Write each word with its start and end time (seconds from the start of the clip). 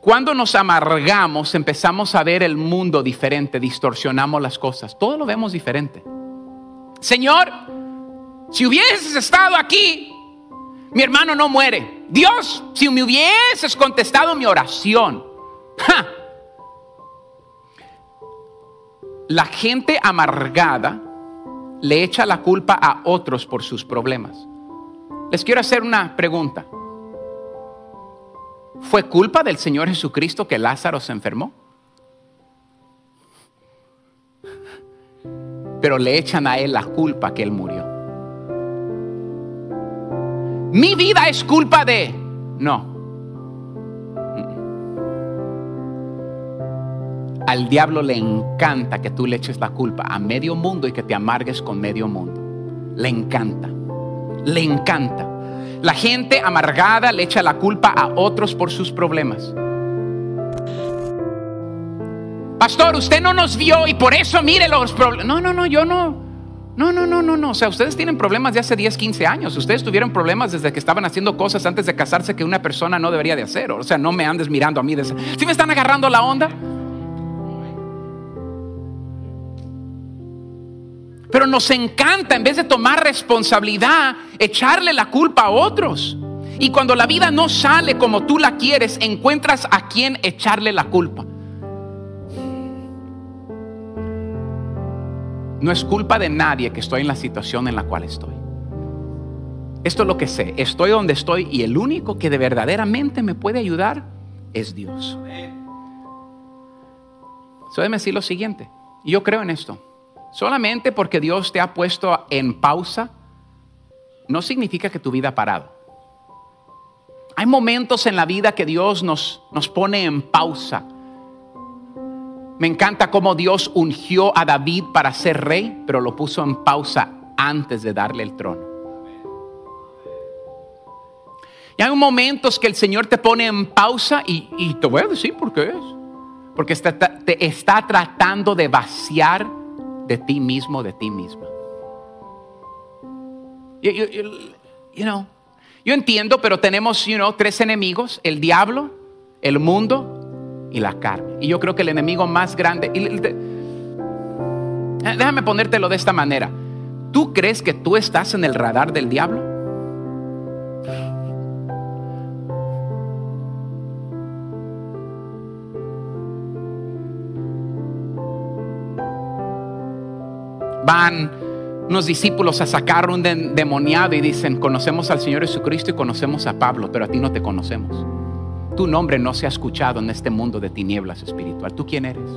Cuando 0.00 0.32
nos 0.32 0.54
amargamos, 0.54 1.54
empezamos 1.54 2.14
a 2.14 2.24
ver 2.24 2.42
el 2.42 2.56
mundo 2.56 3.02
diferente, 3.02 3.60
distorsionamos 3.60 4.40
las 4.40 4.58
cosas, 4.58 4.98
todo 4.98 5.18
lo 5.18 5.26
vemos 5.26 5.52
diferente. 5.52 6.02
Señor, 7.00 7.50
si 8.50 8.64
hubieses 8.66 9.14
estado 9.14 9.56
aquí, 9.56 10.10
mi 10.92 11.02
hermano 11.02 11.34
no 11.34 11.50
muere. 11.50 12.04
Dios, 12.08 12.64
si 12.72 12.88
me 12.88 13.02
hubieses 13.02 13.76
contestado 13.76 14.34
mi 14.34 14.46
oración. 14.46 15.24
La 19.28 19.44
gente 19.44 19.98
amargada 20.02 21.00
le 21.82 22.02
echa 22.02 22.26
la 22.26 22.38
culpa 22.38 22.78
a 22.80 23.02
otros 23.04 23.46
por 23.46 23.62
sus 23.62 23.84
problemas. 23.84 24.48
Les 25.30 25.44
quiero 25.44 25.60
hacer 25.60 25.82
una 25.82 26.16
pregunta. 26.16 26.66
¿Fue 28.82 29.04
culpa 29.04 29.42
del 29.42 29.56
Señor 29.56 29.88
Jesucristo 29.88 30.48
que 30.48 30.58
Lázaro 30.58 31.00
se 31.00 31.12
enfermó? 31.12 31.52
Pero 35.80 35.98
le 35.98 36.18
echan 36.18 36.46
a 36.46 36.58
él 36.58 36.72
la 36.72 36.84
culpa 36.84 37.32
que 37.32 37.42
él 37.42 37.52
murió. 37.52 37.84
Mi 40.72 40.94
vida 40.94 41.28
es 41.28 41.42
culpa 41.44 41.84
de... 41.84 42.14
No. 42.58 42.90
Al 47.46 47.68
diablo 47.68 48.02
le 48.02 48.16
encanta 48.16 49.00
que 49.00 49.10
tú 49.10 49.26
le 49.26 49.36
eches 49.36 49.58
la 49.58 49.70
culpa 49.70 50.04
a 50.06 50.18
medio 50.18 50.54
mundo 50.54 50.86
y 50.86 50.92
que 50.92 51.02
te 51.02 51.14
amargues 51.14 51.62
con 51.62 51.80
medio 51.80 52.06
mundo. 52.06 52.40
Le 52.96 53.08
encanta. 53.08 53.68
Le 54.44 54.62
encanta. 54.62 55.29
La 55.82 55.94
gente 55.94 56.40
amargada 56.44 57.10
le 57.12 57.22
echa 57.22 57.42
la 57.42 57.54
culpa 57.54 57.88
a 57.88 58.08
otros 58.08 58.54
por 58.54 58.70
sus 58.70 58.92
problemas. 58.92 59.54
Pastor, 62.58 62.94
usted 62.96 63.22
no 63.22 63.32
nos 63.32 63.56
vio 63.56 63.86
y 63.86 63.94
por 63.94 64.12
eso 64.12 64.42
mire 64.42 64.68
los 64.68 64.92
problemas. 64.92 65.24
No, 65.24 65.40
no, 65.40 65.54
no, 65.54 65.64
yo 65.64 65.86
no. 65.86 66.28
No, 66.76 66.92
no, 66.92 67.06
no, 67.06 67.22
no, 67.22 67.36
no. 67.36 67.50
O 67.50 67.54
sea, 67.54 67.68
ustedes 67.68 67.96
tienen 67.96 68.18
problemas 68.18 68.54
de 68.54 68.60
hace 68.60 68.76
10, 68.76 68.96
15 68.96 69.26
años. 69.26 69.56
Ustedes 69.56 69.82
tuvieron 69.82 70.12
problemas 70.12 70.52
desde 70.52 70.72
que 70.72 70.78
estaban 70.78 71.04
haciendo 71.04 71.36
cosas 71.36 71.64
antes 71.66 71.86
de 71.86 71.94
casarse 71.94 72.36
que 72.36 72.44
una 72.44 72.60
persona 72.60 72.98
no 72.98 73.10
debería 73.10 73.34
de 73.34 73.42
hacer. 73.42 73.72
O 73.72 73.82
sea, 73.82 73.98
no 73.98 74.12
me 74.12 74.24
andes 74.24 74.48
mirando 74.48 74.80
a 74.80 74.82
mí. 74.82 74.94
¿Sí 75.38 75.46
me 75.46 75.52
están 75.52 75.70
agarrando 75.70 76.08
la 76.10 76.22
onda? 76.22 76.50
Pero 81.30 81.46
nos 81.46 81.70
encanta, 81.70 82.34
en 82.34 82.44
vez 82.44 82.56
de 82.56 82.64
tomar 82.64 83.02
responsabilidad, 83.04 84.16
echarle 84.38 84.92
la 84.92 85.10
culpa 85.10 85.42
a 85.42 85.50
otros. 85.50 86.16
Y 86.58 86.70
cuando 86.70 86.94
la 86.94 87.06
vida 87.06 87.30
no 87.30 87.48
sale 87.48 87.96
como 87.96 88.24
tú 88.24 88.38
la 88.38 88.56
quieres, 88.56 88.98
encuentras 89.00 89.66
a 89.70 89.88
quien 89.88 90.18
echarle 90.22 90.72
la 90.72 90.84
culpa. 90.84 91.24
No 95.60 95.70
es 95.70 95.84
culpa 95.84 96.18
de 96.18 96.28
nadie 96.28 96.70
que 96.70 96.80
estoy 96.80 97.02
en 97.02 97.06
la 97.06 97.16
situación 97.16 97.68
en 97.68 97.76
la 97.76 97.84
cual 97.84 98.04
estoy. 98.04 98.34
Esto 99.84 100.02
es 100.02 100.06
lo 100.06 100.16
que 100.16 100.26
sé. 100.26 100.54
Estoy 100.56 100.90
donde 100.90 101.12
estoy 101.12 101.48
y 101.50 101.62
el 101.62 101.76
único 101.76 102.18
que 102.18 102.28
de 102.28 102.38
verdaderamente 102.38 103.22
me 103.22 103.34
puede 103.34 103.58
ayudar 103.58 104.04
es 104.52 104.74
Dios. 104.74 105.18
So, 107.74 107.82
decir 107.82 108.12
lo 108.12 108.22
siguiente. 108.22 108.68
Yo 109.04 109.22
creo 109.22 109.42
en 109.42 109.50
esto. 109.50 109.89
Solamente 110.32 110.92
porque 110.92 111.20
Dios 111.20 111.52
te 111.52 111.60
ha 111.60 111.74
puesto 111.74 112.26
en 112.30 112.60
pausa, 112.60 113.10
no 114.28 114.42
significa 114.42 114.90
que 114.90 115.00
tu 115.00 115.10
vida 115.10 115.28
ha 115.28 115.34
parado. 115.34 115.72
Hay 117.36 117.46
momentos 117.46 118.06
en 118.06 118.16
la 118.16 118.26
vida 118.26 118.52
que 118.52 118.66
Dios 118.66 119.02
nos, 119.02 119.42
nos 119.50 119.68
pone 119.68 120.04
en 120.04 120.22
pausa. 120.22 120.84
Me 122.58 122.66
encanta 122.66 123.10
cómo 123.10 123.34
Dios 123.34 123.70
ungió 123.74 124.36
a 124.36 124.44
David 124.44 124.84
para 124.92 125.12
ser 125.12 125.40
rey, 125.40 125.82
pero 125.86 126.00
lo 126.00 126.14
puso 126.14 126.42
en 126.44 126.56
pausa 126.62 127.10
antes 127.36 127.82
de 127.82 127.92
darle 127.92 128.22
el 128.22 128.36
trono. 128.36 128.68
Y 131.76 131.82
hay 131.82 131.96
momentos 131.96 132.58
que 132.58 132.66
el 132.66 132.74
Señor 132.74 133.06
te 133.06 133.16
pone 133.16 133.46
en 133.46 133.66
pausa 133.66 134.22
y, 134.26 134.50
y 134.58 134.74
te 134.74 134.86
voy 134.86 135.00
a 135.02 135.08
decir 135.08 135.34
por 135.34 135.52
qué 135.52 135.70
es. 135.70 135.96
Porque 136.54 136.76
te 136.76 137.46
está 137.46 137.86
tratando 137.86 138.54
de 138.54 138.68
vaciar 138.68 139.59
de 140.06 140.18
ti 140.18 140.40
mismo, 140.40 140.82
de 140.82 140.92
ti 140.92 141.10
misma. 141.10 141.46
You, 143.82 145.04
know, 145.04 145.26
yo 145.84 145.94
entiendo, 145.94 146.40
pero 146.40 146.60
tenemos 146.60 147.06
you 147.06 147.16
know, 147.16 147.32
tres 147.32 147.60
enemigos, 147.60 148.20
el 148.22 148.40
diablo, 148.40 148.90
el 149.40 149.58
mundo 149.58 150.68
y 150.70 150.80
la 150.80 151.00
carne. 151.00 151.36
Y 151.40 151.48
yo 151.48 151.60
creo 151.60 151.74
que 151.74 151.82
el 151.82 151.88
enemigo 151.88 152.26
más 152.26 152.56
grande... 152.56 152.90
déjame 155.02 155.42
ponértelo 155.42 155.88
de 155.88 155.96
esta 155.96 156.12
manera. 156.12 156.50
¿Tú 157.12 157.32
crees 157.32 157.62
que 157.62 157.74
tú 157.74 157.96
estás 157.96 158.34
en 158.34 158.44
el 158.44 158.54
radar 158.54 158.92
del 158.92 159.08
diablo? 159.08 159.50
Van 170.84 171.30
unos 171.88 172.06
discípulos 172.06 172.60
a 172.60 172.66
sacar 172.66 173.10
un 173.10 173.22
demoniado 173.22 174.14
y 174.14 174.20
dicen, 174.20 174.60
conocemos 174.60 175.10
al 175.10 175.20
Señor 175.20 175.42
Jesucristo 175.42 175.90
y 175.90 175.94
conocemos 175.94 176.46
a 176.46 176.58
Pablo, 176.58 176.92
pero 176.92 177.04
a 177.04 177.08
ti 177.08 177.18
no 177.18 177.32
te 177.32 177.42
conocemos. 177.42 178.06
Tu 178.76 178.86
nombre 178.86 179.18
no 179.18 179.34
se 179.34 179.46
ha 179.46 179.48
escuchado 179.48 179.98
en 179.98 180.08
este 180.08 180.30
mundo 180.30 180.60
de 180.60 180.70
tinieblas 180.70 181.22
espiritual. 181.22 181.74
¿Tú 181.74 181.84
quién 181.84 182.04
eres? 182.04 182.30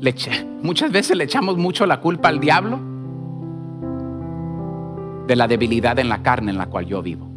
Le 0.00 0.14
muchas 0.62 0.90
veces 0.90 1.16
le 1.16 1.24
echamos 1.24 1.56
mucho 1.56 1.86
la 1.86 2.00
culpa 2.00 2.28
al 2.28 2.40
diablo 2.40 2.80
de 5.28 5.36
la 5.36 5.46
debilidad 5.46 5.96
en 6.00 6.08
la 6.08 6.22
carne 6.22 6.50
en 6.50 6.58
la 6.58 6.66
cual 6.66 6.86
yo 6.86 7.02
vivo. 7.02 7.31